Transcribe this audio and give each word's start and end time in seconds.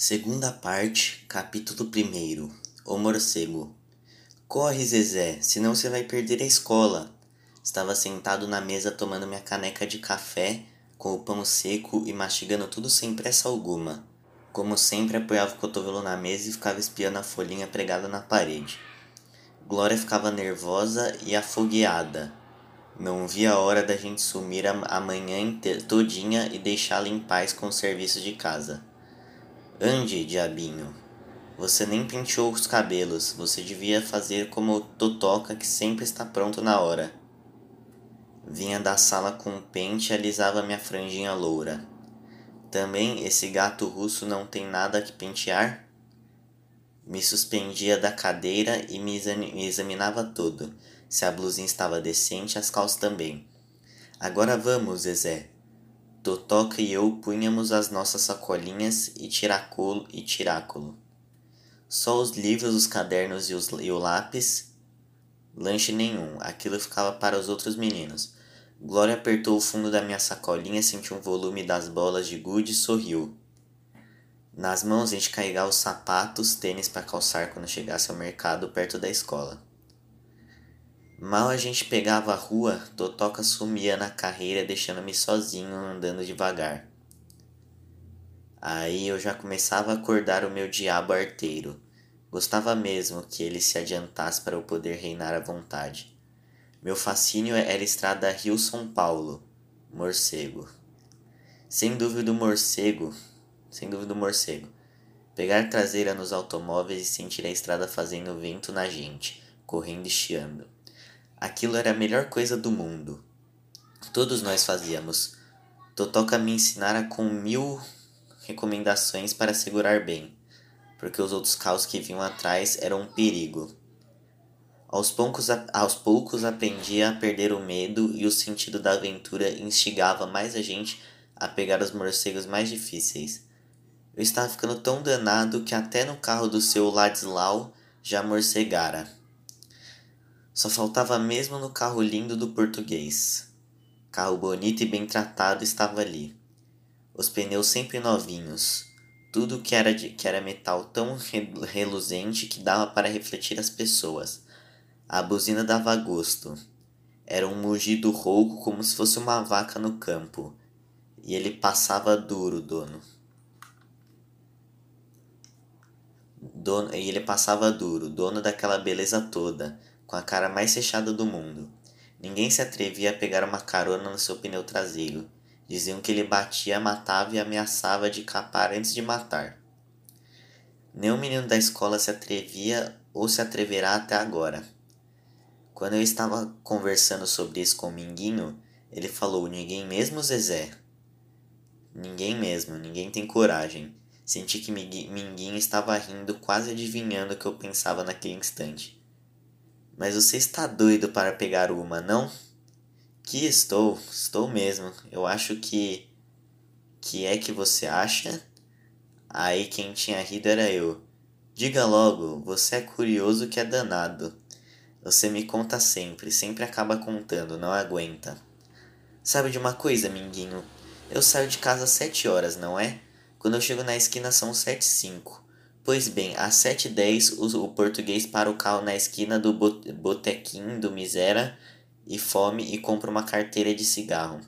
Segunda 0.00 0.52
parte, 0.52 1.24
capítulo 1.26 1.90
1 1.92 2.48
O 2.84 2.98
morcego. 2.98 3.74
Corre, 4.46 4.86
Zezé, 4.86 5.38
senão 5.40 5.74
você 5.74 5.90
vai 5.90 6.04
perder 6.04 6.40
a 6.40 6.46
escola. 6.46 7.10
Estava 7.64 7.96
sentado 7.96 8.46
na 8.46 8.60
mesa 8.60 8.92
tomando 8.92 9.26
minha 9.26 9.40
caneca 9.40 9.84
de 9.84 9.98
café, 9.98 10.62
com 10.96 11.14
o 11.14 11.18
pão 11.18 11.44
seco 11.44 12.04
e 12.06 12.12
mastigando 12.12 12.68
tudo 12.68 12.88
sem 12.88 13.12
pressa 13.12 13.48
alguma. 13.48 14.06
Como 14.52 14.78
sempre, 14.78 15.16
apoiava 15.16 15.56
o 15.56 15.58
cotovelo 15.58 16.00
na 16.00 16.16
mesa 16.16 16.48
e 16.48 16.52
ficava 16.52 16.78
espiando 16.78 17.18
a 17.18 17.24
folhinha 17.24 17.66
pregada 17.66 18.06
na 18.06 18.20
parede. 18.20 18.78
Glória 19.66 19.98
ficava 19.98 20.30
nervosa 20.30 21.12
e 21.26 21.34
afogueada. 21.34 22.32
Não 23.00 23.26
via 23.26 23.50
a 23.50 23.58
hora 23.58 23.82
da 23.82 23.96
gente 23.96 24.22
sumir 24.22 24.64
a 24.64 25.00
manhã 25.00 25.58
todinha 25.88 26.48
e 26.52 26.58
deixá-la 26.60 27.08
em 27.08 27.18
paz 27.18 27.52
com 27.52 27.66
o 27.66 27.72
serviço 27.72 28.20
de 28.20 28.34
casa. 28.34 28.86
Ande, 29.80 30.24
diabinho. 30.24 30.92
Você 31.56 31.86
nem 31.86 32.04
penteou 32.04 32.50
os 32.50 32.66
cabelos. 32.66 33.32
Você 33.38 33.62
devia 33.62 34.02
fazer 34.02 34.50
como 34.50 34.74
o 34.74 34.80
Totoca 34.80 35.54
que 35.54 35.64
sempre 35.64 36.02
está 36.02 36.24
pronto 36.24 36.60
na 36.60 36.80
hora. 36.80 37.12
Vinha 38.44 38.80
da 38.80 38.96
sala 38.96 39.30
com 39.30 39.50
um 39.50 39.62
pente 39.62 40.12
e 40.12 40.16
alisava 40.16 40.64
minha 40.64 40.80
franjinha 40.80 41.32
loura. 41.32 41.86
Também 42.72 43.24
esse 43.24 43.50
gato 43.50 43.86
russo 43.86 44.26
não 44.26 44.44
tem 44.44 44.66
nada 44.66 45.00
que 45.00 45.12
pentear? 45.12 45.86
Me 47.06 47.22
suspendia 47.22 47.96
da 47.96 48.10
cadeira 48.10 48.84
e 48.88 48.98
me 48.98 49.16
examinava 49.64 50.24
todo. 50.24 50.74
Se 51.08 51.24
a 51.24 51.30
blusinha 51.30 51.66
estava 51.66 52.00
decente, 52.00 52.58
as 52.58 52.68
calças 52.68 52.98
também. 52.98 53.46
Agora 54.18 54.56
vamos, 54.56 55.02
Zezé. 55.02 55.50
Totoca 56.22 56.82
e 56.82 56.92
eu 56.92 57.20
punhamos 57.22 57.70
as 57.70 57.90
nossas 57.90 58.22
sacolinhas 58.22 59.12
e 59.16 59.28
tiracolo 59.28 60.06
e 60.12 60.20
tiráculo. 60.22 60.98
Só 61.88 62.20
os 62.20 62.36
livros, 62.36 62.74
os 62.74 62.86
cadernos 62.86 63.48
e, 63.48 63.54
os, 63.54 63.68
e 63.68 63.90
o 63.90 63.98
lápis. 63.98 64.72
Lanche 65.56 65.92
nenhum, 65.92 66.36
aquilo 66.40 66.78
ficava 66.78 67.12
para 67.12 67.38
os 67.38 67.48
outros 67.48 67.76
meninos. 67.76 68.34
Glória 68.80 69.14
apertou 69.14 69.56
o 69.56 69.60
fundo 69.60 69.90
da 69.90 70.02
minha 70.02 70.18
sacolinha, 70.18 70.82
sentiu 70.82 71.16
um 71.16 71.20
volume 71.20 71.62
das 71.62 71.88
bolas 71.88 72.28
de 72.28 72.38
gude 72.38 72.72
e 72.72 72.74
sorriu. 72.74 73.36
Nas 74.52 74.82
mãos 74.82 75.12
a 75.12 75.14
gente 75.14 75.30
carregava 75.30 75.68
os 75.68 75.76
sapatos, 75.76 76.56
tênis 76.56 76.88
para 76.88 77.02
calçar 77.02 77.54
quando 77.54 77.68
chegasse 77.68 78.10
ao 78.10 78.16
mercado 78.16 78.68
perto 78.70 78.98
da 78.98 79.08
escola. 79.08 79.67
Mal 81.20 81.48
a 81.48 81.56
gente 81.56 81.84
pegava 81.84 82.32
a 82.32 82.36
rua, 82.36 82.80
Totoca 82.96 83.42
sumia 83.42 83.96
na 83.96 84.08
carreira, 84.08 84.64
deixando-me 84.64 85.12
sozinho 85.12 85.74
andando 85.74 86.24
devagar. 86.24 86.86
Aí 88.62 89.08
eu 89.08 89.18
já 89.18 89.34
começava 89.34 89.90
a 89.90 89.94
acordar 89.94 90.44
o 90.44 90.50
meu 90.50 90.70
diabo 90.70 91.12
arteiro. 91.12 91.80
Gostava 92.30 92.72
mesmo 92.76 93.24
que 93.24 93.42
ele 93.42 93.60
se 93.60 93.76
adiantasse 93.76 94.42
para 94.42 94.54
eu 94.54 94.62
poder 94.62 94.94
reinar 94.94 95.34
à 95.34 95.40
vontade. 95.40 96.16
Meu 96.80 96.94
fascínio 96.94 97.56
era 97.56 97.72
a 97.72 97.84
estrada 97.84 98.30
Rio-São 98.30 98.86
Paulo, 98.86 99.42
morcego. 99.92 100.68
Sem 101.68 101.96
dúvida 101.96 102.30
o 102.30 102.34
morcego, 102.34 103.12
sem 103.68 103.90
dúvida 103.90 104.14
o 104.14 104.16
morcego. 104.16 104.68
Pegar 105.34 105.68
traseira 105.68 106.14
nos 106.14 106.32
automóveis 106.32 107.02
e 107.02 107.06
sentir 107.06 107.44
a 107.44 107.50
estrada 107.50 107.88
fazendo 107.88 108.38
vento 108.38 108.70
na 108.70 108.88
gente, 108.88 109.42
correndo 109.66 110.06
e 110.06 110.10
chiando. 110.10 110.77
Aquilo 111.40 111.76
era 111.76 111.92
a 111.92 111.94
melhor 111.94 112.28
coisa 112.28 112.56
do 112.56 112.70
mundo. 112.70 113.22
Todos 114.12 114.42
nós 114.42 114.64
fazíamos. 114.64 115.36
Totoca 115.94 116.36
me 116.36 116.52
ensinara 116.52 117.04
com 117.04 117.24
mil 117.24 117.80
recomendações 118.44 119.32
para 119.32 119.54
segurar 119.54 120.04
bem, 120.04 120.36
porque 120.98 121.22
os 121.22 121.32
outros 121.32 121.54
carros 121.54 121.86
que 121.86 122.00
vinham 122.00 122.20
atrás 122.20 122.78
eram 122.80 123.02
um 123.02 123.06
perigo. 123.06 123.72
Aos 124.88 125.10
poucos, 125.10 125.48
aos 125.72 125.94
poucos 125.94 126.44
aprendia 126.44 127.10
a 127.10 127.12
perder 127.12 127.52
o 127.52 127.60
medo 127.60 128.10
e 128.14 128.26
o 128.26 128.32
sentido 128.32 128.80
da 128.80 128.92
aventura 128.92 129.48
instigava 129.50 130.26
mais 130.26 130.56
a 130.56 130.62
gente 130.62 131.00
a 131.36 131.46
pegar 131.46 131.80
os 131.82 131.92
morcegos 131.92 132.46
mais 132.46 132.68
difíceis. 132.68 133.44
Eu 134.16 134.22
estava 134.22 134.48
ficando 134.48 134.80
tão 134.80 135.02
danado 135.02 135.62
que 135.62 135.74
até 135.74 136.04
no 136.04 136.16
carro 136.16 136.48
do 136.48 136.60
seu 136.60 136.90
Ladislau 136.90 137.72
já 138.02 138.22
morcegara. 138.22 139.17
Só 140.58 140.68
faltava 140.68 141.20
mesmo 141.20 141.56
no 141.60 141.70
carro 141.70 142.02
lindo 142.02 142.36
do 142.36 142.48
português. 142.48 143.54
Carro 144.10 144.36
bonito 144.36 144.82
e 144.82 144.86
bem 144.86 145.06
tratado 145.06 145.62
estava 145.62 146.00
ali. 146.00 146.36
Os 147.14 147.28
pneus 147.28 147.68
sempre 147.68 148.00
novinhos. 148.00 148.84
Tudo 149.32 149.60
que 149.60 149.76
era, 149.76 149.94
de, 149.94 150.08
que 150.08 150.26
era 150.26 150.40
metal 150.40 150.86
tão 150.86 151.16
reluzente 151.62 152.46
que 152.46 152.58
dava 152.58 152.88
para 152.88 153.06
refletir 153.06 153.60
as 153.60 153.70
pessoas. 153.70 154.42
A 155.08 155.22
buzina 155.22 155.62
dava 155.62 155.94
gosto. 155.94 156.58
Era 157.24 157.46
um 157.46 157.62
mugido 157.62 158.10
rouco 158.10 158.60
como 158.64 158.82
se 158.82 158.96
fosse 158.96 159.16
uma 159.16 159.42
vaca 159.42 159.78
no 159.78 159.98
campo. 159.98 160.52
E 161.22 161.36
ele 161.36 161.52
passava 161.52 162.16
duro, 162.16 162.60
dono. 162.60 163.00
dono 166.42 166.92
e 166.92 167.08
ele 167.08 167.20
passava 167.20 167.70
duro, 167.70 168.10
dono 168.10 168.42
daquela 168.42 168.76
beleza 168.76 169.20
toda 169.20 169.78
com 170.08 170.16
a 170.16 170.22
cara 170.22 170.48
mais 170.48 170.72
fechada 170.72 171.12
do 171.12 171.26
mundo. 171.26 171.70
Ninguém 172.18 172.50
se 172.50 172.62
atrevia 172.62 173.10
a 173.10 173.12
pegar 173.12 173.44
uma 173.44 173.60
carona 173.60 174.08
no 174.08 174.18
seu 174.18 174.36
pneu 174.36 174.64
traseiro. 174.64 175.30
Diziam 175.68 176.00
que 176.00 176.10
ele 176.10 176.24
batia, 176.24 176.80
matava 176.80 177.36
e 177.36 177.38
ameaçava 177.38 178.10
de 178.10 178.22
capar 178.22 178.72
antes 178.72 178.94
de 178.94 179.02
matar. 179.02 179.58
Nenhum 180.94 181.18
menino 181.18 181.46
da 181.46 181.58
escola 181.58 181.98
se 181.98 182.10
atrevia 182.10 182.98
ou 183.12 183.28
se 183.28 183.42
atreverá 183.42 183.96
até 183.96 184.16
agora. 184.16 184.66
Quando 185.74 185.92
eu 185.92 186.02
estava 186.02 186.56
conversando 186.64 187.26
sobre 187.26 187.60
isso 187.60 187.76
com 187.76 187.88
o 187.88 187.92
Minguinho, 187.92 188.58
ele 188.90 189.08
falou: 189.08 189.46
Ninguém 189.46 189.86
mesmo, 189.86 190.22
Zezé? 190.22 190.70
Ninguém 191.94 192.34
mesmo, 192.34 192.78
ninguém 192.78 193.10
tem 193.10 193.26
coragem. 193.26 193.94
Senti 194.24 194.58
que 194.58 194.72
Minguinho 194.72 195.56
estava 195.56 195.96
rindo, 195.98 196.34
quase 196.36 196.70
adivinhando 196.70 197.34
o 197.34 197.36
que 197.36 197.44
eu 197.44 197.54
pensava 197.54 198.02
naquele 198.02 198.34
instante. 198.34 198.97
Mas 199.98 200.14
você 200.14 200.36
está 200.36 200.68
doido 200.68 201.08
para 201.08 201.32
pegar 201.32 201.72
uma, 201.72 202.00
não? 202.00 202.30
Que 203.24 203.44
estou, 203.44 203.98
estou 204.10 204.48
mesmo. 204.48 204.92
Eu 205.10 205.26
acho 205.26 205.56
que. 205.56 206.08
Que 207.00 207.26
é 207.26 207.36
que 207.36 207.50
você 207.50 207.86
acha? 207.86 208.40
Aí 209.28 209.66
quem 209.66 209.92
tinha 209.92 210.22
rido 210.22 210.46
era 210.46 210.70
eu. 210.70 211.02
Diga 211.52 211.84
logo, 211.84 212.38
você 212.44 212.76
é 212.76 212.80
curioso 212.80 213.48
que 213.48 213.58
é 213.58 213.64
danado. 213.64 214.32
Você 215.02 215.28
me 215.28 215.44
conta 215.44 215.80
sempre, 215.80 216.30
sempre 216.30 216.62
acaba 216.62 216.98
contando, 216.98 217.58
não 217.58 217.72
aguenta. 217.72 218.40
Sabe 219.22 219.50
de 219.50 219.58
uma 219.58 219.74
coisa, 219.74 220.08
Minguinho? 220.08 220.62
Eu 221.10 221.22
saio 221.22 221.48
de 221.48 221.58
casa 221.58 221.84
às 221.84 221.90
sete 221.90 222.28
horas, 222.28 222.56
não 222.56 222.78
é? 222.78 223.00
Quando 223.38 223.54
eu 223.54 223.60
chego 223.60 223.82
na 223.82 223.96
esquina 223.96 224.30
são 224.30 224.54
sete 224.54 224.82
e 224.82 224.84
cinco. 224.84 225.44
Pois 225.88 226.06
bem, 226.06 226.36
às 226.36 226.56
7h10 226.56 227.38
o, 227.38 227.64
o 227.64 227.68
português 227.68 228.26
para 228.26 228.50
o 228.50 228.58
carro 228.58 228.82
na 228.82 228.94
esquina 228.94 229.38
do 229.38 229.54
botequim 229.54 230.78
do 230.78 230.92
Misera 230.92 231.58
e 232.06 232.18
fome 232.18 232.74
e 232.74 232.76
compra 232.76 233.10
uma 233.10 233.22
carteira 233.22 233.74
de 233.74 233.86
cigarro. 233.86 234.38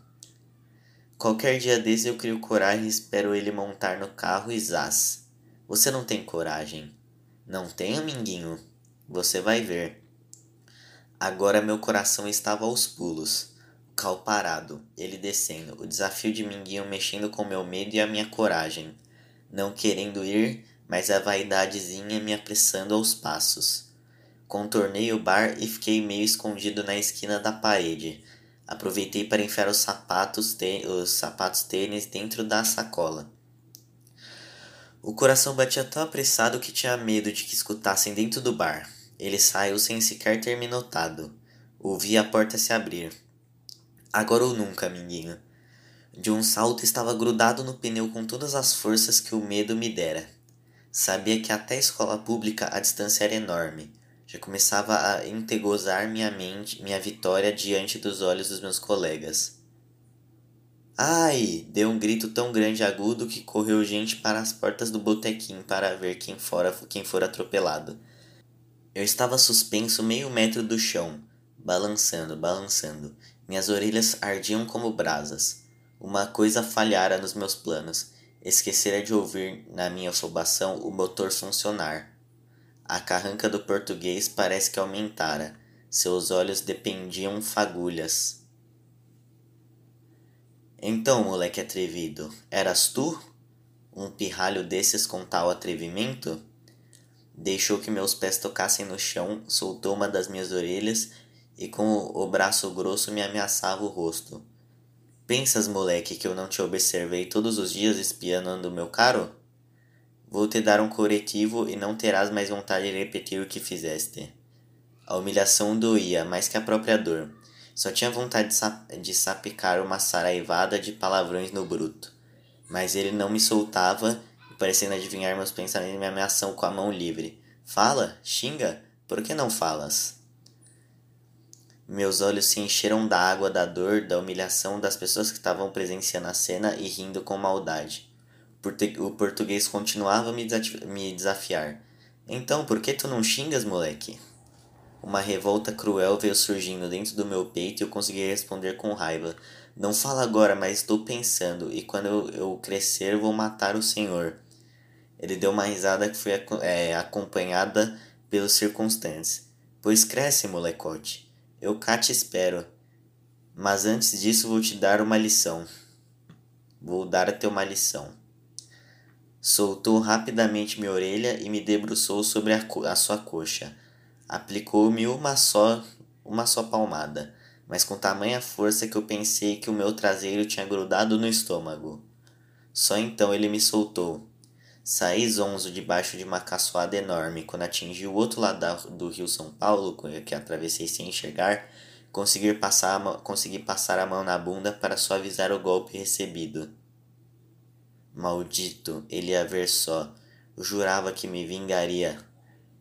Qualquer 1.17 1.59
dia 1.59 1.79
desse 1.79 2.09
eu 2.09 2.19
crio 2.19 2.41
coragem 2.41 2.85
e 2.85 2.89
espero 2.89 3.35
ele 3.35 3.51
montar 3.51 3.99
no 3.99 4.09
carro 4.09 4.53
e 4.53 4.61
zás. 4.61 5.31
Você 5.67 5.91
não 5.91 6.05
tem 6.05 6.23
coragem. 6.23 6.95
Não 7.47 7.71
tenho, 7.71 8.05
minguinho? 8.05 8.61
Você 9.09 9.41
vai 9.41 9.63
ver. 9.63 10.05
Agora 11.19 11.63
meu 11.63 11.79
coração 11.79 12.29
estava 12.29 12.67
aos 12.67 12.87
pulos. 12.87 13.55
O 13.93 13.95
carro 13.97 14.19
parado, 14.19 14.83
ele 14.95 15.17
descendo, 15.17 15.83
o 15.83 15.87
desafio 15.87 16.35
de 16.35 16.45
Minguinho 16.45 16.87
mexendo 16.87 17.31
com 17.31 17.47
meu 17.47 17.65
medo 17.65 17.95
e 17.95 18.01
a 18.01 18.07
minha 18.07 18.27
coragem. 18.27 18.95
Não 19.51 19.73
querendo 19.73 20.23
ir, 20.23 20.69
mas 20.91 21.09
a 21.09 21.21
vaidadezinha 21.21 22.19
me 22.19 22.35
apressando 22.35 22.95
aos 22.95 23.15
passos. 23.15 23.85
Contornei 24.49 25.13
o 25.13 25.21
bar 25.21 25.55
e 25.61 25.69
fiquei 25.69 26.05
meio 26.05 26.25
escondido 26.25 26.83
na 26.83 26.97
esquina 26.97 27.39
da 27.39 27.53
parede. 27.53 28.25
Aproveitei 28.67 29.23
para 29.23 29.41
enfiar 29.41 29.69
os 29.69 29.77
sapatos, 29.77 30.57
os 30.89 31.11
sapatos 31.11 31.63
tênis 31.63 32.07
dentro 32.07 32.43
da 32.43 32.65
sacola. 32.65 33.31
O 35.01 35.15
coração 35.15 35.55
batia 35.55 35.85
tão 35.85 36.03
apressado 36.03 36.59
que 36.59 36.73
tinha 36.73 36.97
medo 36.97 37.33
de 37.33 37.45
que 37.45 37.55
escutassem 37.55 38.13
dentro 38.13 38.41
do 38.41 38.53
bar. 38.53 38.91
Ele 39.17 39.39
saiu 39.39 39.79
sem 39.79 40.01
sequer 40.01 40.41
ter 40.41 40.59
me 40.59 40.67
notado. 40.67 41.33
Ouvi 41.79 42.19
a 42.19 42.25
porta 42.25 42.59
se 42.59 42.73
abrir. 42.73 43.13
Agora 44.13 44.45
ou 44.45 44.55
nunca, 44.55 44.87
amiguinho. 44.87 45.39
De 46.13 46.33
um 46.33 46.43
salto 46.43 46.83
estava 46.83 47.15
grudado 47.15 47.63
no 47.63 47.75
pneu 47.75 48.09
com 48.09 48.27
todas 48.27 48.57
as 48.57 48.75
forças 48.75 49.21
que 49.21 49.37
o 49.37 49.41
medo 49.41 49.77
me 49.77 49.89
dera. 49.89 50.40
Sabia 50.93 51.41
que 51.41 51.53
até 51.53 51.77
a 51.77 51.79
escola 51.79 52.19
pública 52.19 52.69
a 52.73 52.81
distância 52.81 53.25
era 53.25 53.35
enorme. 53.35 53.93
Já 54.27 54.39
começava 54.39 54.97
a 54.97 55.27
entegozar 55.27 56.09
minha 56.09 56.31
mente, 56.31 56.83
minha 56.83 57.01
vitória 57.01 57.53
diante 57.53 57.99
dos 57.99 58.23
olhos 58.23 58.49
dos 58.49 58.61
meus 58.61 58.79
colegas. 58.79 59.61
Ai! 60.99 61.67
Deu 61.71 61.89
um 61.89 61.99
grito 61.99 62.29
tão 62.29 62.53
grande 62.53 62.83
e 62.83 62.85
agudo 62.85 63.27
que 63.27 63.43
correu 63.43 63.85
gente 63.85 64.17
para 64.17 64.41
as 64.41 64.53
portas 64.53 64.91
do 64.91 64.99
botequim 64.99 65.63
para 65.63 65.97
ver 65.97 66.17
quem 66.17 66.39
fora 66.39 66.73
quem 66.89 67.05
fora 67.05 67.27
atropelado. 67.27 67.97
Eu 68.93 69.05
estava 69.05 69.39
suspenso 69.39 70.03
meio 70.03 70.29
metro 70.29 70.63
do 70.63 70.79
chão, 70.79 71.21
balançando, 71.57 72.37
balançando. 72.37 73.17
Minhas 73.49 73.69
orelhas 73.69 74.17
ardiam 74.21 74.67
como 74.67 74.93
brasas. 74.93 75.63
Uma 76.01 76.27
coisa 76.27 76.63
falhara 76.63 77.17
nos 77.19 77.33
meus 77.35 77.55
planos. 77.55 78.11
Esquecera 78.43 79.03
de 79.03 79.13
ouvir, 79.13 79.67
na 79.69 79.91
minha 79.91 80.09
afobação, 80.09 80.79
o 80.79 80.91
motor 80.91 81.31
funcionar. 81.31 82.11
A 82.83 82.99
carranca 82.99 83.51
do 83.51 83.61
português 83.61 84.31
parece 84.31 84.71
que 84.71 84.79
aumentara. 84.79 85.55
Seus 85.91 86.31
olhos 86.31 86.63
dependiam 86.63 87.43
fagulhas. 87.43 88.47
Então, 90.81 91.25
moleque 91.25 91.61
atrevido, 91.61 92.35
eras 92.51 92.89
tu? 92.89 93.23
Um 93.95 94.11
pirralho 94.11 94.65
desses 94.65 95.07
com 95.07 95.23
tal 95.23 95.51
atrevimento? 95.51 96.43
Deixou 97.35 97.79
que 97.79 97.91
meus 97.91 98.15
pés 98.15 98.39
tocassem 98.39 98.87
no 98.87 98.99
chão, 98.99 99.45
soltou 99.49 99.95
uma 99.95 100.09
das 100.09 100.29
minhas 100.29 100.51
orelhas 100.51 101.11
e 101.59 101.69
com 101.69 102.11
o 102.15 102.27
braço 102.27 102.71
grosso 102.71 103.13
me 103.13 103.21
ameaçava 103.21 103.85
o 103.85 103.89
rosto. 103.89 104.43
Pensas, 105.31 105.69
moleque, 105.69 106.17
que 106.17 106.27
eu 106.27 106.35
não 106.35 106.49
te 106.49 106.61
observei 106.61 107.25
todos 107.25 107.57
os 107.57 107.73
dias 107.73 107.99
espiando 107.99 108.69
meu 108.69 108.89
caro? 108.89 109.31
Vou 110.29 110.49
te 110.49 110.61
dar 110.61 110.81
um 110.81 110.89
corretivo 110.89 111.69
e 111.69 111.77
não 111.77 111.95
terás 111.95 112.33
mais 112.33 112.49
vontade 112.49 112.91
de 112.91 112.99
repetir 112.99 113.41
o 113.41 113.47
que 113.47 113.61
fizeste. 113.61 114.35
A 115.07 115.17
humilhação 115.17 115.79
doía 115.79 116.25
mais 116.25 116.49
que 116.49 116.57
a 116.57 116.61
própria 116.61 116.99
dor. 116.99 117.31
Só 117.77 117.93
tinha 117.93 118.11
vontade 118.11 118.49
de, 118.49 118.55
sap 118.55 118.91
de 118.91 119.15
sapicar 119.15 119.81
uma 119.81 120.01
saraivada 120.01 120.81
de 120.81 120.91
palavrões 120.91 121.53
no 121.53 121.65
bruto. 121.65 122.13
Mas 122.69 122.97
ele 122.97 123.13
não 123.13 123.31
me 123.31 123.39
soltava 123.39 124.21
e, 124.51 124.55
parecendo 124.55 124.95
adivinhar 124.95 125.37
meus 125.37 125.53
pensamentos, 125.53 126.01
me 126.01 126.07
ameaçou 126.07 126.55
com 126.55 126.67
a 126.67 126.73
mão 126.73 126.91
livre. 126.91 127.41
Fala, 127.65 128.19
xinga, 128.25 128.83
por 129.07 129.23
que 129.23 129.33
não 129.33 129.49
falas? 129.49 130.20
Meus 131.93 132.21
olhos 132.21 132.45
se 132.45 132.61
encheram 132.61 133.09
da 133.09 133.19
água 133.19 133.51
da 133.51 133.67
dor, 133.67 134.03
da 134.03 134.17
humilhação 134.17 134.79
das 134.79 134.97
pessoas 134.97 135.33
que 135.33 135.39
estavam 135.39 135.73
presenciando 135.73 136.29
a 136.29 136.33
cena 136.33 136.77
e 136.77 136.87
rindo 136.87 137.21
com 137.21 137.37
maldade. 137.37 138.09
O 139.01 139.11
português 139.11 139.67
continuava 139.67 140.31
a 140.31 140.33
me 140.33 141.13
desafiar. 141.13 141.83
Então, 142.29 142.65
por 142.65 142.81
que 142.81 142.93
tu 142.93 143.09
não 143.09 143.25
xingas, 143.25 143.65
moleque? 143.65 144.21
Uma 145.03 145.19
revolta 145.19 145.73
cruel 145.73 146.17
veio 146.17 146.37
surgindo 146.37 146.89
dentro 146.89 147.17
do 147.17 147.27
meu 147.27 147.47
peito 147.47 147.83
e 147.83 147.85
eu 147.85 147.89
consegui 147.89 148.25
responder 148.25 148.77
com 148.77 148.93
raiva. 148.93 149.35
Não 149.77 149.93
fala 149.93 150.23
agora, 150.23 150.55
mas 150.55 150.79
estou 150.79 151.05
pensando, 151.05 151.73
e 151.73 151.83
quando 151.83 152.07
eu, 152.07 152.31
eu 152.31 152.61
crescer 152.63 153.17
vou 153.17 153.33
matar 153.33 153.75
o 153.75 153.83
Senhor. 153.83 154.37
Ele 155.19 155.35
deu 155.35 155.51
uma 155.51 155.65
risada 155.65 156.09
que 156.09 156.17
foi 156.17 156.41
é, 156.63 156.95
acompanhada 156.95 157.99
pelos 158.31 158.53
circunstantes. 158.53 159.51
Pois 159.83 160.05
cresce, 160.05 160.47
molecote. 160.47 161.30
Eu 161.61 161.79
cá 161.79 161.99
te 161.99 162.13
espero. 162.13 162.67
Mas 163.55 163.85
antes 163.85 164.21
disso 164.21 164.49
vou 164.49 164.61
te 164.61 164.75
dar 164.75 165.01
uma 165.01 165.19
lição. 165.19 165.67
Vou 166.81 167.05
dar-te 167.05 167.47
uma 167.47 167.65
lição. 167.65 168.11
Soltou 169.41 169.99
rapidamente 169.99 170.81
minha 170.81 170.93
orelha 170.93 171.41
e 171.41 171.49
me 171.49 171.61
debruçou 171.61 172.23
sobre 172.23 172.53
a, 172.53 172.67
a 172.87 172.97
sua 172.97 173.19
coxa 173.19 173.77
aplicou-me 174.31 175.09
uma 175.09 175.35
só, 175.35 175.83
uma 176.25 176.47
só 176.47 176.63
palmada, 176.63 177.35
mas 177.67 177.83
com 177.83 177.99
tamanha 177.99 178.41
força 178.41 178.87
que 178.87 178.97
eu 178.97 179.03
pensei 179.03 179.57
que 179.57 179.69
o 179.69 179.73
meu 179.73 179.93
traseiro 179.93 180.47
tinha 180.47 180.65
grudado 180.65 181.19
no 181.19 181.27
estômago. 181.27 182.01
Só 182.73 182.97
então 182.97 183.35
ele 183.35 183.49
me 183.49 183.61
soltou. 183.61 184.30
Saí 184.83 185.29
zonzo 185.29 185.71
debaixo 185.71 186.17
de 186.17 186.25
uma 186.25 186.41
caçoada 186.41 186.97
enorme. 186.97 187.45
Quando 187.45 187.63
atingi 187.63 188.07
o 188.07 188.15
outro 188.15 188.41
lado 188.41 188.91
do 188.91 189.09
rio 189.09 189.29
São 189.29 189.51
Paulo, 189.53 189.97
que 190.25 190.35
atravessei 190.35 190.89
sem 190.89 191.09
enxergar, 191.09 191.69
consegui 192.11 192.55
passar, 192.55 192.97
a, 192.97 193.19
consegui 193.19 193.59
passar 193.59 193.99
a 193.99 194.07
mão 194.07 194.25
na 194.25 194.39
bunda 194.39 194.73
para 194.73 194.97
suavizar 194.97 195.53
o 195.53 195.61
golpe 195.61 195.99
recebido. 195.99 196.71
Maldito, 198.15 199.05
ele 199.09 199.33
ia 199.33 199.45
ver 199.45 199.69
só. 199.69 200.13
Jurava 200.59 201.13
que 201.13 201.29
me 201.29 201.47
vingaria. 201.47 202.19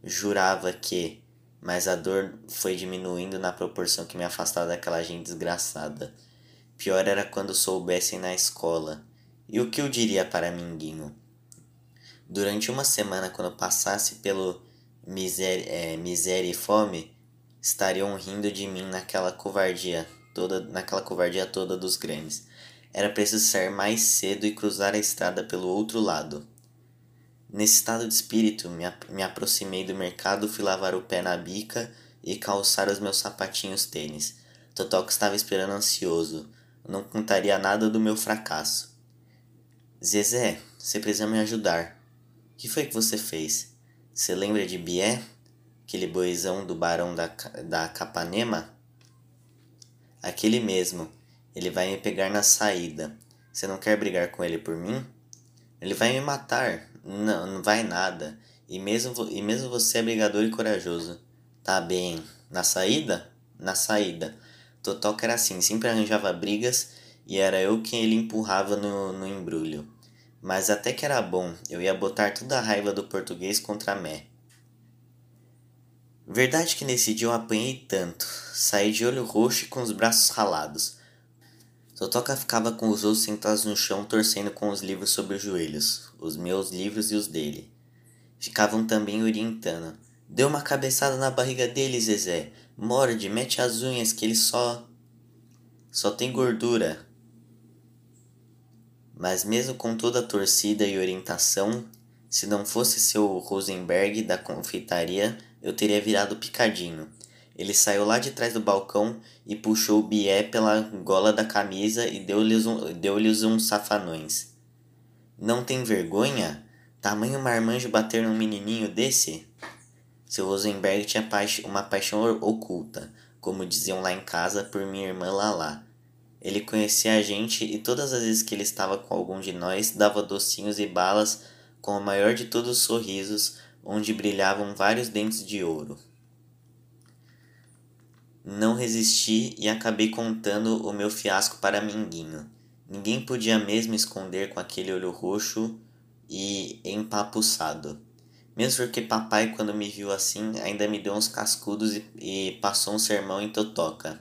Jurava 0.03 0.71
que, 0.71 1.21
mas 1.61 1.87
a 1.87 1.95
dor 1.95 2.39
foi 2.47 2.75
diminuindo 2.75 3.37
na 3.37 3.51
proporção 3.51 4.05
que 4.05 4.17
me 4.17 4.23
afastava 4.23 4.67
daquela 4.67 5.03
gente 5.03 5.25
desgraçada. 5.25 6.13
Pior 6.77 7.05
era 7.05 7.25
quando 7.25 7.53
soubessem 7.53 8.17
na 8.17 8.33
escola. 8.33 9.05
E 9.47 9.59
o 9.59 9.69
que 9.69 9.81
eu 9.81 9.89
diria 9.89 10.23
para 10.23 10.51
Minguinho? 10.51 11.13
Durante 12.31 12.69
uma 12.69 12.83
semana, 12.83 13.27
quando 13.27 13.57
passasse 13.57 14.15
pelo 14.15 14.61
miséria, 15.05 15.65
é, 15.67 15.97
miséria 15.97 16.47
e 16.47 16.53
fome, 16.53 17.11
estariam 17.59 18.15
rindo 18.15 18.51
de 18.51 18.67
mim 18.67 18.83
naquela 18.83 19.31
covardia 19.31 20.07
toda, 20.31 20.59
naquela 20.59 21.01
covardia 21.01 21.47
toda 21.47 21.75
dos 21.75 21.97
grandes. 21.97 22.45
Era 22.93 23.09
preciso 23.09 23.43
sair 23.43 23.71
mais 23.71 24.01
cedo 24.01 24.45
e 24.45 24.53
cruzar 24.53 24.93
a 24.93 24.99
estrada 24.99 25.43
pelo 25.43 25.67
outro 25.69 25.99
lado. 25.99 26.45
Nesse 27.51 27.77
estado 27.77 28.07
de 28.07 28.13
espírito, 28.13 28.69
me, 28.69 28.83
me 29.09 29.23
aproximei 29.23 29.83
do 29.83 29.95
mercado, 29.95 30.47
fui 30.47 30.63
lavar 30.63 30.93
o 30.93 31.01
pé 31.01 31.23
na 31.23 31.35
bica 31.35 31.91
e 32.23 32.37
calçar 32.37 32.89
os 32.89 32.99
meus 32.99 33.17
sapatinhos 33.17 33.87
tênis. 33.87 34.35
Totoco 34.75 35.09
estava 35.09 35.35
esperando 35.35 35.71
ansioso. 35.71 36.47
não 36.87 37.03
contaria 37.03 37.57
nada 37.57 37.89
do 37.89 37.99
meu 37.99 38.15
fracasso. 38.15 38.95
Zezé, 40.03 40.61
você 40.77 40.99
precisa 40.99 41.25
me 41.25 41.39
ajudar. 41.39 41.98
Que 42.59 42.67
foi 42.67 42.87
que 42.87 42.93
você 42.93 43.17
fez? 43.17 43.73
Você 44.13 44.35
lembra 44.35 44.67
de 44.67 44.77
Bié? 44.77 45.23
Aquele 45.87 46.07
boizão 46.07 46.67
do 46.67 46.75
barão 46.75 47.15
da, 47.15 47.27
da 47.63 47.87
Capanema? 47.87 48.69
Aquele 50.21 50.59
mesmo. 50.59 51.09
Ele 51.55 51.69
vai 51.69 51.89
me 51.89 51.97
pegar 51.99 52.29
na 52.29 52.43
saída. 52.43 53.17
Você 53.53 53.65
não 53.65 53.77
quer 53.77 53.97
brigar 53.97 54.29
com 54.31 54.43
ele 54.43 54.57
por 54.57 54.75
mim? 54.75 55.05
Ele 55.79 55.93
vai 55.93 56.11
me 56.11 56.19
matar. 56.19 56.91
Não, 57.01 57.47
não 57.47 57.63
vai 57.63 57.81
nada. 57.81 58.37
E 58.67 58.77
mesmo, 58.77 59.13
e 59.31 59.41
mesmo 59.41 59.69
você 59.69 59.99
é 59.99 60.03
brigador 60.03 60.43
e 60.43 60.51
corajoso. 60.51 61.17
Tá 61.63 61.79
bem. 61.79 62.21
Na 62.51 62.63
saída? 62.63 63.31
Na 63.57 63.73
saída. 63.73 64.37
Totoca 64.83 65.25
era 65.25 65.35
assim, 65.35 65.61
sempre 65.61 65.87
arranjava 65.87 66.33
brigas 66.33 66.89
e 67.25 67.37
era 67.37 67.61
eu 67.61 67.81
quem 67.81 68.03
ele 68.03 68.15
empurrava 68.15 68.75
no, 68.75 69.13
no 69.13 69.25
embrulho. 69.25 69.87
Mas 70.41 70.69
até 70.69 70.93
que 70.93 71.05
era 71.05 71.21
bom, 71.21 71.53
eu 71.69 71.81
ia 71.81 71.93
botar 71.93 72.31
toda 72.33 72.57
a 72.57 72.61
raiva 72.61 72.93
do 72.93 73.03
português 73.03 73.59
contra 73.59 73.95
Mé. 73.95 74.25
Verdade 76.27 76.75
que 76.75 76.85
nesse 76.85 77.13
dia 77.13 77.27
eu 77.27 77.33
apanhei 77.33 77.85
tanto, 77.87 78.25
saí 78.53 78.91
de 78.91 79.05
olho 79.05 79.25
roxo 79.25 79.65
e 79.65 79.67
com 79.67 79.81
os 79.81 79.91
braços 79.91 80.29
ralados. 80.29 80.97
Totoca 81.95 82.37
ficava 82.37 82.71
com 82.71 82.89
os 82.89 83.03
outros 83.03 83.23
sentados 83.23 83.65
no 83.65 83.75
chão 83.75 84.05
torcendo 84.05 84.51
com 84.51 84.69
os 84.69 84.81
livros 84.81 85.09
sobre 85.09 85.35
os 85.35 85.41
joelhos 85.41 86.09
os 86.19 86.35
meus 86.35 86.69
livros 86.71 87.11
e 87.11 87.15
os 87.15 87.27
dele. 87.27 87.71
Ficavam 88.39 88.85
também 88.85 89.23
orientando. 89.23 89.97
Deu 90.27 90.47
uma 90.47 90.61
cabeçada 90.61 91.17
na 91.17 91.31
barriga 91.31 91.67
dele, 91.67 91.99
Zezé. 91.99 92.51
Morde, 92.77 93.29
mete 93.29 93.61
as 93.61 93.81
unhas 93.81 94.13
que 94.13 94.25
ele 94.25 94.35
só. 94.35 94.87
só 95.91 96.11
tem 96.11 96.31
gordura. 96.31 97.05
Mas 99.19 99.43
mesmo 99.43 99.75
com 99.75 99.97
toda 99.97 100.19
a 100.19 100.23
torcida 100.23 100.87
e 100.87 100.97
orientação, 100.97 101.83
se 102.29 102.47
não 102.47 102.65
fosse 102.65 103.01
seu 103.01 103.37
Rosenberg 103.39 104.21
da 104.23 104.37
confeitaria, 104.37 105.37
eu 105.61 105.73
teria 105.73 105.99
virado 105.99 106.37
picadinho. 106.37 107.05
Ele 107.53 107.73
saiu 107.73 108.05
lá 108.05 108.17
de 108.17 108.31
trás 108.31 108.53
do 108.53 108.61
balcão 108.61 109.19
e 109.45 109.57
puxou 109.57 109.99
o 109.99 110.03
Bié 110.03 110.43
pela 110.43 110.79
gola 111.03 111.33
da 111.33 111.43
camisa 111.43 112.07
e 112.07 112.21
deu-lhes 112.21 112.65
um, 112.65 112.93
deu 112.93 113.15
uns 113.17 113.67
safanões. 113.67 114.53
Não 115.37 115.65
tem 115.65 115.83
vergonha? 115.83 116.65
Tamanho 117.01 117.41
marmanjo 117.41 117.89
bater 117.89 118.23
num 118.23 118.37
menininho 118.37 118.87
desse? 118.87 119.45
Seu 120.25 120.45
Rosenberg 120.45 121.03
tinha 121.03 121.27
uma 121.65 121.83
paixão 121.83 122.23
oculta, 122.39 123.11
como 123.41 123.65
diziam 123.65 123.99
lá 123.99 124.13
em 124.13 124.21
casa 124.21 124.63
por 124.63 124.85
minha 124.85 125.09
irmã 125.09 125.29
Lala. 125.29 125.88
Ele 126.41 126.61
conhecia 126.61 127.17
a 127.17 127.21
gente 127.21 127.65
e 127.65 127.79
todas 127.79 128.13
as 128.13 128.23
vezes 128.23 128.43
que 128.43 128.55
ele 128.55 128.63
estava 128.63 128.97
com 128.97 129.13
algum 129.13 129.39
de 129.39 129.51
nós, 129.51 129.91
dava 129.91 130.23
docinhos 130.23 130.79
e 130.79 130.87
balas 130.87 131.43
com 131.81 131.97
o 131.97 132.01
maior 132.01 132.33
de 132.33 132.45
todos 132.45 132.69
os 132.69 132.83
sorrisos, 132.83 133.57
onde 133.83 134.13
brilhavam 134.13 134.75
vários 134.75 135.09
dentes 135.09 135.45
de 135.45 135.63
ouro. 135.63 135.97
Não 138.43 138.73
resisti 138.73 139.55
e 139.57 139.67
acabei 139.67 140.09
contando 140.09 140.85
o 140.87 140.93
meu 140.93 141.09
fiasco 141.09 141.57
para 141.57 141.81
Minguinho. 141.81 142.49
Ninguém 142.89 143.21
podia 143.21 143.59
mesmo 143.59 143.93
esconder 143.93 144.49
com 144.49 144.59
aquele 144.59 144.91
olho 144.91 145.11
roxo 145.11 145.77
e 146.29 146.79
empapuçado. 146.83 147.99
Mesmo 148.55 148.83
porque 148.83 149.01
papai, 149.01 149.53
quando 149.55 149.73
me 149.73 149.87
viu 149.87 150.11
assim, 150.11 150.59
ainda 150.59 150.87
me 150.87 150.99
deu 150.99 151.13
uns 151.13 151.27
cascudos 151.27 151.95
e, 151.95 152.05
e 152.19 152.59
passou 152.61 152.95
um 152.95 152.99
sermão 152.99 153.41
em 153.41 153.49
Totoca. 153.49 154.19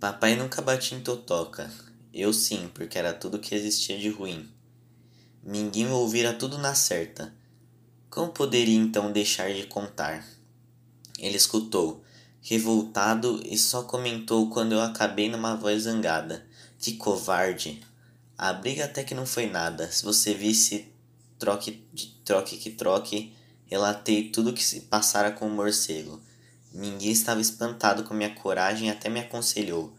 Papai 0.00 0.36
nunca 0.36 0.62
batia 0.62 0.96
em 0.96 1.00
Totoca. 1.00 1.68
Eu 2.14 2.32
sim, 2.32 2.70
porque 2.72 2.96
era 2.96 3.12
tudo 3.12 3.40
que 3.40 3.52
existia 3.52 3.98
de 3.98 4.08
ruim. 4.08 4.48
Minguinho 5.42 5.90
ouvira 5.90 6.32
tudo 6.32 6.56
na 6.56 6.72
certa. 6.72 7.34
Como 8.08 8.30
poderia 8.30 8.76
então 8.76 9.10
deixar 9.10 9.52
de 9.52 9.66
contar? 9.66 10.24
Ele 11.18 11.36
escutou, 11.36 12.04
revoltado, 12.40 13.42
e 13.44 13.58
só 13.58 13.82
comentou 13.82 14.48
quando 14.50 14.70
eu 14.70 14.80
acabei 14.80 15.28
numa 15.28 15.56
voz 15.56 15.82
zangada. 15.82 16.46
Que 16.78 16.92
covarde! 16.92 17.82
A 18.36 18.52
briga 18.52 18.84
até 18.84 19.02
que 19.02 19.16
não 19.16 19.26
foi 19.26 19.46
nada. 19.46 19.90
Se 19.90 20.04
você 20.04 20.32
visse 20.32 20.92
troque 21.40 21.84
de 21.92 22.06
troque 22.24 22.56
que 22.56 22.70
troque, 22.70 23.34
relatei 23.66 24.30
tudo 24.30 24.52
que 24.52 24.62
se 24.62 24.82
passara 24.82 25.32
com 25.32 25.48
o 25.48 25.50
morcego. 25.50 26.22
Ninguém 26.78 27.10
estava 27.10 27.40
espantado 27.40 28.04
com 28.04 28.14
minha 28.14 28.32
coragem 28.36 28.86
e 28.86 28.90
até 28.92 29.08
me 29.08 29.18
aconselhou. 29.18 29.92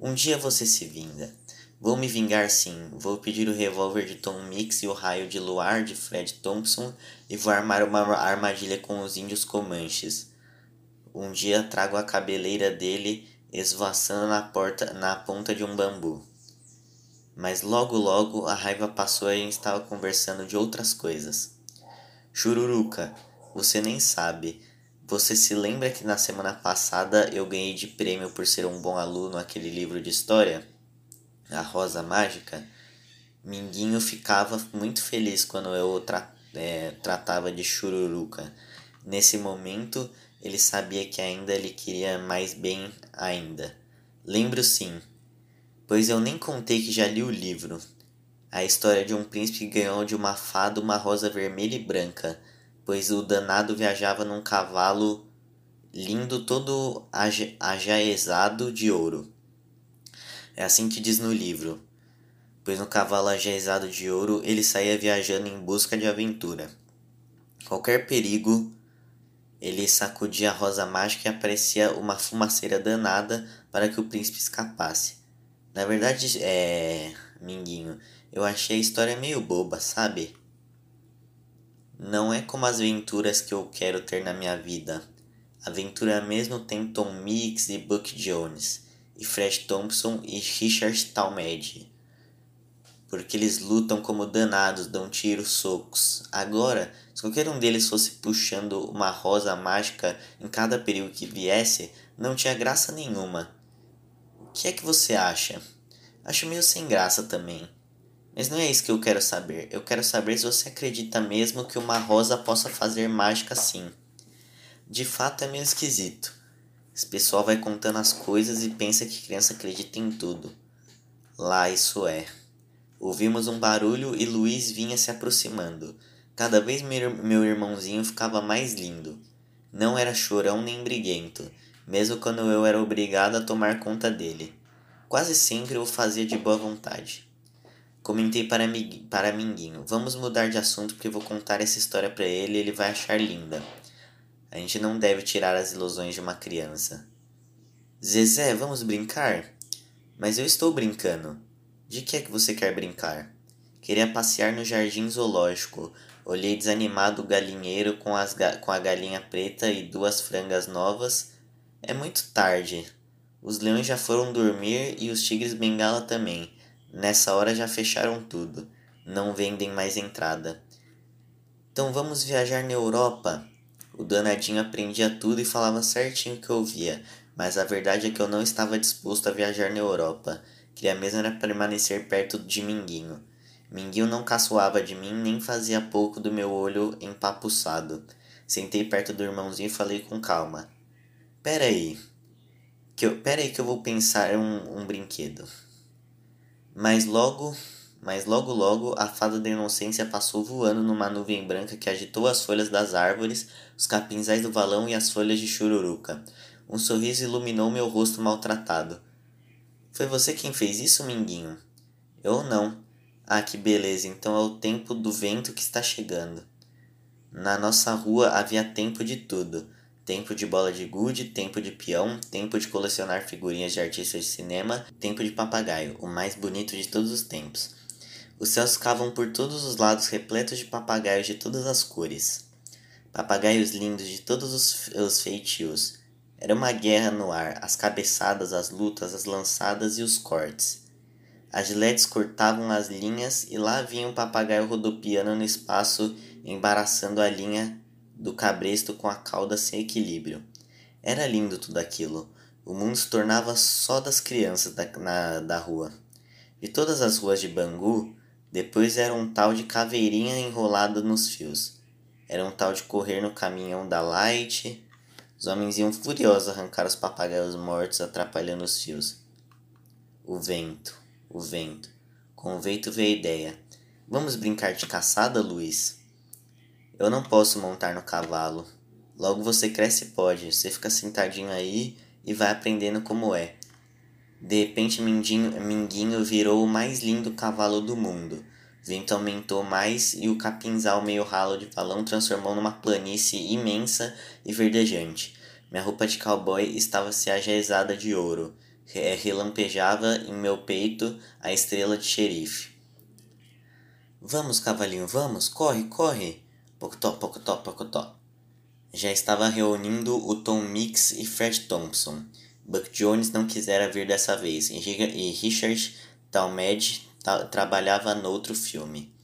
Um 0.00 0.14
dia 0.14 0.38
você 0.38 0.64
se 0.64 0.84
vinga. 0.84 1.34
Vou 1.80 1.96
me 1.96 2.06
vingar 2.06 2.48
sim. 2.48 2.88
Vou 2.92 3.16
pedir 3.16 3.48
o 3.48 3.52
revólver 3.52 4.06
de 4.06 4.14
Tom 4.14 4.40
Mix 4.44 4.84
e 4.84 4.86
o 4.86 4.92
raio 4.92 5.26
de 5.26 5.40
luar 5.40 5.82
de 5.82 5.96
Fred 5.96 6.34
Thompson 6.34 6.94
e 7.28 7.36
vou 7.36 7.52
armar 7.52 7.82
uma 7.82 8.02
armadilha 8.14 8.78
com 8.78 9.00
os 9.00 9.16
índios 9.16 9.44
comanches. 9.44 10.30
Um 11.12 11.32
dia 11.32 11.64
trago 11.64 11.96
a 11.96 12.04
cabeleira 12.04 12.70
dele 12.70 13.28
esvoaçando 13.52 14.28
na, 14.28 14.40
porta, 14.40 14.92
na 14.92 15.16
ponta 15.16 15.52
de 15.52 15.64
um 15.64 15.74
bambu. 15.74 16.24
Mas 17.34 17.62
logo 17.62 17.96
logo 17.96 18.46
a 18.46 18.54
raiva 18.54 18.86
passou 18.86 19.32
e 19.32 19.34
a 19.34 19.36
gente 19.36 19.50
estava 19.50 19.80
conversando 19.80 20.46
de 20.46 20.56
outras 20.56 20.94
coisas. 20.94 21.56
Chururuca, 22.32 23.12
você 23.52 23.80
nem 23.80 23.98
sabe. 23.98 24.69
Você 25.10 25.34
se 25.34 25.56
lembra 25.56 25.90
que 25.90 26.04
na 26.04 26.16
semana 26.16 26.52
passada 26.52 27.28
eu 27.32 27.44
ganhei 27.44 27.74
de 27.74 27.88
prêmio 27.88 28.30
por 28.30 28.46
ser 28.46 28.64
um 28.64 28.80
bom 28.80 28.96
aluno 28.96 29.36
aquele 29.36 29.68
livro 29.68 30.00
de 30.00 30.08
história? 30.08 30.64
A 31.50 31.60
Rosa 31.62 32.00
Mágica? 32.00 32.64
Minguinho 33.42 34.00
ficava 34.00 34.56
muito 34.72 35.02
feliz 35.02 35.44
quando 35.44 35.70
eu 35.70 35.98
tra 35.98 36.32
é, 36.54 36.92
tratava 37.02 37.50
de 37.50 37.64
Chururuca. 37.64 38.54
Nesse 39.04 39.36
momento, 39.36 40.08
ele 40.40 40.60
sabia 40.60 41.04
que 41.04 41.20
ainda 41.20 41.52
ele 41.52 41.70
queria 41.70 42.16
mais 42.16 42.54
bem 42.54 42.88
ainda. 43.12 43.74
Lembro 44.24 44.62
sim, 44.62 45.02
pois 45.88 46.08
eu 46.08 46.20
nem 46.20 46.38
contei 46.38 46.80
que 46.80 46.92
já 46.92 47.08
li 47.08 47.24
o 47.24 47.32
livro. 47.32 47.80
A 48.48 48.62
história 48.62 49.04
de 49.04 49.12
um 49.12 49.24
príncipe 49.24 49.58
que 49.58 49.80
ganhou 49.80 50.04
de 50.04 50.14
uma 50.14 50.36
fada 50.36 50.80
uma 50.80 50.96
rosa 50.96 51.28
vermelha 51.28 51.74
e 51.74 51.82
branca, 51.82 52.38
pois 52.90 53.08
o 53.12 53.22
danado 53.22 53.76
viajava 53.76 54.24
num 54.24 54.42
cavalo 54.42 55.24
lindo 55.94 56.44
todo 56.44 57.06
ajaezado 57.12 58.72
de 58.72 58.90
ouro. 58.90 59.32
É 60.56 60.64
assim 60.64 60.88
que 60.88 60.98
diz 60.98 61.20
no 61.20 61.32
livro, 61.32 61.80
pois 62.64 62.80
no 62.80 62.88
cavalo 62.88 63.28
ajaezado 63.28 63.88
de 63.88 64.10
ouro 64.10 64.42
ele 64.44 64.64
saía 64.64 64.98
viajando 64.98 65.46
em 65.46 65.60
busca 65.60 65.96
de 65.96 66.04
aventura. 66.04 66.68
Qualquer 67.64 68.08
perigo, 68.08 68.72
ele 69.60 69.86
sacudia 69.86 70.50
a 70.50 70.52
rosa 70.52 70.84
mágica 70.84 71.28
e 71.28 71.32
aparecia 71.32 71.92
uma 71.92 72.18
fumaceira 72.18 72.80
danada 72.80 73.48
para 73.70 73.88
que 73.88 74.00
o 74.00 74.08
príncipe 74.08 74.38
escapasse. 74.38 75.18
Na 75.72 75.84
verdade, 75.84 76.42
é. 76.42 77.14
Minguinho, 77.40 78.00
eu 78.32 78.42
achei 78.42 78.78
a 78.78 78.80
história 78.80 79.16
meio 79.16 79.40
boba, 79.40 79.78
sabe? 79.78 80.39
Não 82.00 82.32
é 82.32 82.40
como 82.40 82.64
as 82.64 82.76
aventuras 82.76 83.40
que 83.40 83.52
eu 83.52 83.66
quero 83.66 84.00
ter 84.00 84.24
na 84.24 84.32
minha 84.32 84.56
vida. 84.56 85.02
Aventura 85.64 86.20
mesmo 86.22 86.58
tem 86.58 86.88
Tom 86.88 87.12
Mix 87.12 87.68
e 87.68 87.76
Buck 87.78 88.16
Jones, 88.16 88.86
e 89.16 89.24
Fred 89.24 89.60
Thompson 89.60 90.20
e 90.24 90.38
Richard 90.38 91.04
Talmadge. 91.06 91.92
Porque 93.06 93.36
eles 93.36 93.58
lutam 93.58 94.00
como 94.00 94.24
danados, 94.24 94.86
dão 94.86 95.10
tiros, 95.10 95.48
socos. 95.48 96.22
Agora, 96.32 96.92
se 97.14 97.20
qualquer 97.20 97.48
um 97.48 97.58
deles 97.58 97.88
fosse 97.88 98.12
puxando 98.12 98.90
uma 98.90 99.10
rosa 99.10 99.54
mágica 99.54 100.18
em 100.40 100.48
cada 100.48 100.78
perigo 100.78 101.10
que 101.10 101.26
viesse, 101.26 101.92
não 102.16 102.34
tinha 102.34 102.54
graça 102.54 102.92
nenhuma 102.92 103.60
que 104.60 104.68
é 104.68 104.72
que 104.72 104.84
você 104.84 105.14
acha? 105.14 105.60
Acho 106.22 106.46
meio 106.46 106.62
sem 106.62 106.86
graça 106.86 107.22
também. 107.22 107.66
Mas 108.40 108.48
não 108.48 108.56
é 108.56 108.70
isso 108.70 108.84
que 108.84 108.90
eu 108.90 108.98
quero 108.98 109.20
saber. 109.20 109.68
Eu 109.70 109.82
quero 109.82 110.02
saber 110.02 110.38
se 110.38 110.46
você 110.46 110.70
acredita 110.70 111.20
mesmo 111.20 111.66
que 111.66 111.78
uma 111.78 111.98
rosa 111.98 112.38
possa 112.38 112.70
fazer 112.70 113.06
mágica 113.06 113.52
assim. 113.52 113.90
De 114.88 115.04
fato 115.04 115.44
é 115.44 115.48
meio 115.48 115.62
esquisito. 115.62 116.32
Esse 116.96 117.04
pessoal 117.04 117.44
vai 117.44 117.58
contando 117.58 117.98
as 117.98 118.14
coisas 118.14 118.64
e 118.64 118.70
pensa 118.70 119.04
que 119.04 119.26
criança 119.26 119.52
acredita 119.52 119.98
em 119.98 120.10
tudo. 120.10 120.50
Lá 121.36 121.68
isso 121.68 122.06
é. 122.06 122.24
Ouvimos 122.98 123.46
um 123.46 123.58
barulho 123.58 124.16
e 124.16 124.24
Luiz 124.24 124.70
vinha 124.70 124.96
se 124.96 125.10
aproximando. 125.10 125.94
Cada 126.34 126.62
vez 126.62 126.80
meu 126.80 127.44
irmãozinho 127.44 128.02
ficava 128.02 128.40
mais 128.40 128.72
lindo. 128.72 129.20
Não 129.70 129.98
era 129.98 130.14
chorão 130.14 130.62
nem 130.62 130.82
briguento 130.82 131.50
mesmo 131.86 132.16
quando 132.16 132.40
eu 132.50 132.64
era 132.64 132.80
obrigado 132.80 133.34
a 133.34 133.42
tomar 133.42 133.80
conta 133.80 134.10
dele. 134.10 134.54
Quase 135.10 135.34
sempre 135.34 135.76
o 135.76 135.84
fazia 135.84 136.24
de 136.24 136.38
boa 136.38 136.56
vontade. 136.56 137.29
Comentei 138.02 138.46
para, 138.46 138.64
para 139.08 139.32
Minguinho: 139.32 139.84
Vamos 139.86 140.14
mudar 140.14 140.48
de 140.48 140.58
assunto 140.58 140.94
porque 140.94 141.08
vou 141.08 141.22
contar 141.22 141.60
essa 141.60 141.78
história 141.78 142.10
para 142.10 142.24
ele 142.24 142.54
e 142.54 142.56
ele 142.58 142.72
vai 142.72 142.90
achar 142.90 143.20
linda. 143.20 143.62
A 144.50 144.58
gente 144.58 144.78
não 144.78 144.98
deve 144.98 145.22
tirar 145.22 145.56
as 145.56 145.72
ilusões 145.72 146.14
de 146.14 146.20
uma 146.20 146.34
criança. 146.34 147.06
Zezé, 148.04 148.54
vamos 148.54 148.82
brincar? 148.82 149.44
Mas 150.18 150.38
eu 150.38 150.46
estou 150.46 150.72
brincando. 150.72 151.38
De 151.88 152.02
que 152.02 152.16
é 152.16 152.22
que 152.22 152.30
você 152.30 152.54
quer 152.54 152.74
brincar? 152.74 153.34
Queria 153.80 154.10
passear 154.12 154.52
no 154.52 154.64
jardim 154.64 155.08
zoológico. 155.08 155.92
Olhei 156.24 156.56
desanimado 156.56 157.22
o 157.22 157.26
galinheiro 157.26 157.96
com, 157.98 158.16
as 158.16 158.36
com 158.60 158.72
a 158.72 158.78
galinha 158.78 159.20
preta 159.20 159.70
e 159.70 159.82
duas 159.82 160.20
frangas 160.20 160.66
novas 160.66 161.32
é 161.82 161.94
muito 161.94 162.30
tarde. 162.32 162.86
Os 163.42 163.58
leões 163.60 163.86
já 163.86 163.96
foram 163.96 164.32
dormir 164.32 164.96
e 164.98 165.10
os 165.10 165.22
tigres 165.22 165.54
bengala 165.54 166.02
também. 166.02 166.52
Nessa 166.92 167.34
hora 167.34 167.54
já 167.54 167.68
fecharam 167.68 168.22
tudo. 168.22 168.68
Não 169.06 169.32
vendem 169.32 169.70
mais 169.70 169.96
entrada. 169.96 170.62
Então 171.72 171.92
vamos 171.92 172.24
viajar 172.24 172.64
na 172.64 172.72
Europa. 172.72 173.46
O 173.96 174.04
danadinho 174.04 174.60
aprendia 174.60 175.08
tudo 175.08 175.40
e 175.40 175.44
falava 175.44 175.82
certinho 175.82 176.36
o 176.36 176.40
que 176.40 176.50
eu 176.50 176.64
via, 176.64 177.02
mas 177.36 177.56
a 177.56 177.64
verdade 177.64 178.08
é 178.08 178.10
que 178.10 178.20
eu 178.20 178.26
não 178.26 178.42
estava 178.42 178.78
disposto 178.78 179.28
a 179.28 179.32
viajar 179.32 179.70
na 179.70 179.78
Europa. 179.78 180.42
Queria 180.74 180.94
mesmo 180.94 181.18
era 181.20 181.30
permanecer 181.30 182.08
perto 182.08 182.38
de 182.38 182.62
Minguinho. 182.62 183.22
Minguinho 183.70 184.06
não 184.06 184.24
caçoava 184.24 184.82
de 184.82 184.94
mim 184.94 185.12
nem 185.12 185.40
fazia 185.40 185.80
pouco 185.80 186.18
do 186.18 186.32
meu 186.32 186.50
olho 186.50 186.96
empapuçado. 187.00 188.04
Sentei 188.46 188.84
perto 188.84 189.12
do 189.12 189.22
irmãozinho 189.22 189.68
e 189.68 189.70
falei 189.70 190.00
com 190.00 190.20
calma. 190.20 190.68
Pera 191.42 191.66
aí. 191.66 191.98
Que 192.96 193.06
eu, 193.06 193.18
pera 193.18 193.42
aí 193.42 193.50
que 193.50 193.60
eu 193.60 193.64
vou 193.64 193.80
pensar 193.80 194.34
um, 194.34 194.80
um 194.80 194.86
brinquedo. 194.86 195.46
Mas 196.74 197.04
logo, 197.04 197.56
mas 198.00 198.26
logo 198.26 198.52
logo 198.52 198.94
a 198.96 199.06
fada 199.06 199.40
da 199.40 199.48
inocência 199.48 200.06
passou 200.06 200.44
voando 200.44 200.82
numa 200.82 201.10
nuvem 201.10 201.46
branca 201.46 201.76
que 201.76 201.90
agitou 201.90 202.26
as 202.26 202.44
folhas 202.44 202.68
das 202.68 202.94
árvores, 202.94 203.48
os 203.76 203.86
capinzais 203.86 204.42
do 204.42 204.52
valão 204.52 204.88
e 204.88 204.94
as 204.94 205.10
folhas 205.10 205.40
de 205.40 205.48
chururuca. 205.48 206.22
Um 206.68 206.78
sorriso 206.78 207.24
iluminou 207.24 207.70
meu 207.70 207.88
rosto 207.88 208.20
maltratado. 208.20 209.00
Foi 209.92 210.06
você 210.06 210.32
quem 210.32 210.52
fez 210.52 210.78
isso, 210.78 211.04
Minguinho? 211.04 211.58
Eu 212.22 212.44
não. 212.44 212.78
Ah, 213.26 213.42
que 213.42 213.56
beleza, 213.56 214.06
então 214.06 214.36
é 214.36 214.40
o 214.40 214.56
tempo 214.58 214.94
do 214.94 215.12
vento 215.12 215.52
que 215.52 215.62
está 215.62 215.82
chegando. 215.82 216.44
Na 217.32 217.58
nossa 217.58 217.92
rua 217.94 218.30
havia 218.30 218.64
tempo 218.64 219.04
de 219.04 219.16
tudo 219.16 219.66
tempo 220.10 220.34
de 220.34 220.44
bola 220.44 220.72
de 220.72 220.86
gude, 220.86 221.26
tempo 221.26 221.60
de 221.60 221.70
peão, 221.70 222.18
tempo 222.32 222.58
de 222.58 222.66
colecionar 222.66 223.22
figurinhas 223.22 223.72
de 223.72 223.78
artistas 223.78 224.24
de 224.24 224.30
cinema, 224.32 224.84
tempo 224.98 225.22
de 225.22 225.30
papagaio, 225.30 225.96
o 226.00 226.08
mais 226.08 226.34
bonito 226.34 226.76
de 226.76 226.88
todos 226.88 227.12
os 227.12 227.22
tempos. 227.22 227.76
Os 228.36 228.48
céus 228.48 228.74
ficavam 228.74 229.12
por 229.12 229.30
todos 229.32 229.62
os 229.62 229.76
lados 229.76 230.08
repletos 230.08 230.58
de 230.58 230.64
papagaios 230.64 231.28
de 231.28 231.34
todas 231.34 231.64
as 231.64 231.84
cores. 231.84 232.46
Papagaios 233.12 233.70
lindos 233.70 234.08
de 234.08 234.22
todos 234.22 234.52
os, 234.52 234.88
os 234.96 235.22
feitios. 235.22 236.00
Era 236.36 236.56
uma 236.56 236.72
guerra 236.72 237.12
no 237.12 237.30
ar, 237.30 237.60
as 237.62 237.76
cabeçadas, 237.76 238.52
as 238.52 238.70
lutas, 238.70 239.14
as 239.14 239.26
lançadas 239.26 239.96
e 239.96 240.02
os 240.02 240.18
cortes. 240.18 240.86
As 241.52 241.68
giletes 241.68 242.04
cortavam 242.04 242.68
as 242.72 242.88
linhas 242.88 243.46
e 243.48 243.56
lá 243.56 243.80
vinha 243.82 244.08
um 244.08 244.12
papagaio 244.12 244.66
rodopiando 244.66 245.36
no 245.36 245.44
espaço, 245.44 246.16
embaraçando 246.44 247.20
a 247.20 247.30
linha 247.30 247.80
do 248.20 248.34
cabresto 248.34 248.92
com 248.92 249.08
a 249.08 249.14
cauda 249.14 249.56
sem 249.56 249.80
equilíbrio. 249.80 250.44
Era 251.02 251.26
lindo 251.26 251.56
tudo 251.56 251.78
aquilo. 251.78 252.30
O 252.66 252.74
mundo 252.74 252.94
se 252.94 253.08
tornava 253.08 253.56
só 253.56 253.98
das 253.98 254.20
crianças 254.20 254.74
da, 254.74 254.86
na, 254.98 255.40
da 255.40 255.58
rua. 255.58 255.90
De 256.60 256.68
todas 256.68 257.00
as 257.00 257.16
ruas 257.16 257.40
de 257.40 257.48
Bangu, 257.48 258.14
depois 258.52 258.98
era 258.98 259.14
um 259.14 259.32
tal 259.32 259.54
de 259.54 259.62
caveirinha 259.62 260.38
enrolada 260.38 261.00
nos 261.00 261.30
fios. 261.30 261.80
Era 262.28 262.44
um 262.44 262.50
tal 262.50 262.74
de 262.74 262.82
correr 262.82 263.22
no 263.22 263.32
caminhão 263.32 263.88
da 263.88 264.02
Light. 264.02 264.86
Os 265.38 265.46
homens 265.46 265.78
iam 265.78 265.90
furiosos 265.90 266.50
arrancar 266.50 266.86
os 266.86 266.94
papagaios 266.94 267.56
mortos, 267.56 268.02
atrapalhando 268.02 268.64
os 268.64 268.82
fios. 268.82 269.16
O 270.26 270.38
vento. 270.38 270.94
O 271.30 271.40
vento. 271.40 271.88
Com 272.36 272.56
o 272.56 272.60
vento 272.60 272.92
veio 272.92 273.16
a 273.16 273.18
ideia. 273.18 273.58
Vamos 274.06 274.36
brincar 274.36 274.74
de 274.74 274.86
caçada, 274.86 275.40
Luiz? 275.40 275.99
Eu 277.00 277.08
não 277.08 277.22
posso 277.22 277.58
montar 277.58 277.94
no 277.94 278.02
cavalo. 278.02 278.66
Logo 279.18 279.42
você 279.42 279.70
cresce 279.70 280.04
e 280.04 280.08
pode. 280.08 280.52
Você 280.52 280.70
fica 280.70 280.90
sentadinho 280.90 281.48
aí 281.48 281.96
e 282.26 282.34
vai 282.34 282.50
aprendendo 282.50 283.00
como 283.00 283.34
é. 283.34 283.54
De 284.38 284.60
repente, 284.60 285.00
Mindinho, 285.00 285.58
Minguinho 285.62 286.22
virou 286.22 286.62
o 286.62 286.68
mais 286.68 287.00
lindo 287.00 287.30
cavalo 287.30 287.80
do 287.80 287.96
mundo. 287.96 288.44
Vento 288.84 289.14
aumentou 289.14 289.62
mais 289.62 290.12
e 290.12 290.28
o 290.28 290.36
capinzal 290.36 291.02
meio 291.02 291.24
ralo 291.24 291.56
de 291.56 291.74
balão 291.74 292.04
transformou 292.04 292.54
numa 292.54 292.72
planície 292.72 293.50
imensa 293.50 294.14
e 294.44 294.52
verdejante. 294.52 295.34
Minha 295.70 295.82
roupa 295.82 296.06
de 296.06 296.18
cowboy 296.18 296.64
estava 296.76 297.12
se 297.12 297.30
ajaezada 297.30 297.96
de 297.96 298.14
ouro. 298.14 298.54
Relampejava 298.84 300.16
em 300.16 300.34
meu 300.34 300.58
peito 300.58 301.18
a 301.40 301.50
estrela 301.50 301.96
de 301.96 302.04
xerife. 302.04 302.72
Vamos, 304.20 304.60
cavalinho, 304.60 305.06
vamos, 305.06 305.48
corre, 305.48 305.84
corre! 305.84 306.49
Pocotó, 306.80 307.12
pocotó, 307.12 307.56
pocotó. 307.58 308.16
Já 308.90 309.12
estava 309.12 309.50
reunindo 309.50 310.16
o 310.16 310.34
Tom 310.36 310.62
Mix 310.62 311.10
e 311.12 311.26
Fred 311.26 311.60
Thompson. 311.68 312.24
Buck 312.64 312.90
Jones 312.90 313.30
não 313.30 313.46
quisera 313.46 313.92
vir 313.92 314.06
dessa 314.06 314.34
vez, 314.34 314.70
e 314.70 314.78
Richard 314.78 315.94
Talmadge 316.30 317.06
trabalhava 317.50 318.14
noutro 318.14 318.54
filme. 318.54 319.14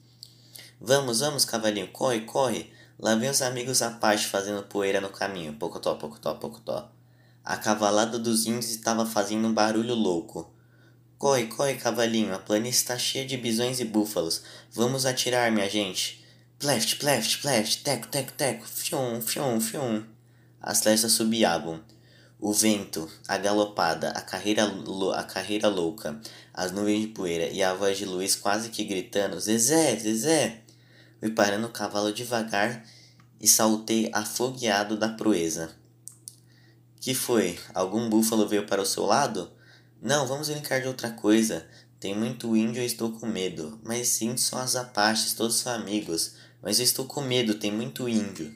Vamos, 0.79 1.21
vamos, 1.21 1.47
cavalinho, 1.47 1.89
corre, 1.89 2.21
corre! 2.27 2.71
Lá 2.99 3.15
vem 3.15 3.31
os 3.31 3.41
amigos 3.41 3.81
Apache 3.81 4.27
fazendo 4.27 4.63
poeira 4.65 5.01
no 5.01 5.09
caminho. 5.09 5.55
Pocotó, 5.55 5.95
pocotó, 5.95 6.35
pocotó. 6.35 6.93
A 7.43 7.57
cavalada 7.57 8.19
dos 8.19 8.45
índios 8.45 8.71
estava 8.71 9.07
fazendo 9.07 9.49
um 9.49 9.55
barulho 9.55 9.95
louco. 9.95 10.53
Corre, 11.17 11.47
corre, 11.47 11.77
cavalinho, 11.77 12.35
a 12.35 12.39
planície 12.39 12.83
está 12.83 12.99
cheia 12.99 13.25
de 13.25 13.39
bisões 13.39 13.81
e 13.81 13.85
búfalos. 13.87 14.43
Vamos 14.71 15.07
atirar, 15.07 15.51
minha 15.51 15.71
gente. 15.71 16.26
Pleft, 16.59 16.97
pleft, 16.97 17.43
pleft, 17.43 17.83
teco, 17.85 18.09
teco, 18.09 18.33
teco, 18.33 18.67
fium, 18.67 19.21
fium, 19.21 19.61
fium. 19.61 20.03
As 20.59 20.81
flechas 20.81 21.13
subiavam. 21.13 21.85
O 22.41 22.51
vento, 22.51 23.11
a 23.29 23.37
galopada, 23.37 24.09
a 24.13 24.23
carreira, 24.23 24.65
a 25.15 25.23
carreira 25.23 25.69
louca, 25.69 26.19
as 26.55 26.73
nuvens 26.73 27.03
de 27.03 27.09
poeira 27.09 27.49
e 27.49 27.63
a 27.63 27.75
voz 27.75 27.99
de 27.99 28.07
Luiz 28.07 28.35
quase 28.35 28.71
que 28.71 28.85
gritando: 28.85 29.39
Zezé, 29.39 29.97
Zezé! 29.97 30.63
Fui 31.21 31.31
parando 31.31 31.67
o 31.67 31.73
cavalo 31.73 32.11
devagar 32.11 32.83
e 33.39 33.47
saltei 33.47 34.11
afogueado 34.15 34.97
da 34.97 35.11
proeza. 35.11 35.77
Que 36.99 37.13
foi? 37.13 37.61
Algum 37.75 38.09
búfalo 38.09 38.49
veio 38.49 38.67
para 38.67 38.81
o 38.81 38.87
seu 38.87 39.05
lado? 39.05 39.53
Não, 40.01 40.27
vamos 40.27 40.49
brincar 40.49 40.81
de 40.81 40.89
outra 40.89 41.11
coisa. 41.11 41.67
Tem 42.01 42.15
muito 42.15 42.57
índio 42.57 42.83
e 42.83 42.87
estou 42.87 43.13
com 43.13 43.27
medo. 43.27 43.79
Mas 43.83 44.21
índios 44.23 44.45
são 44.45 44.59
as 44.59 44.77
apaches, 44.77 45.35
todos 45.35 45.57
são 45.57 45.73
amigos. 45.73 46.46
Mas 46.67 46.81
eu 46.81 46.85
estou 46.85 47.05
com 47.05 47.21
medo, 47.21 47.55
tem 47.55 47.71
muito 47.71 48.09
índio. 48.09 48.53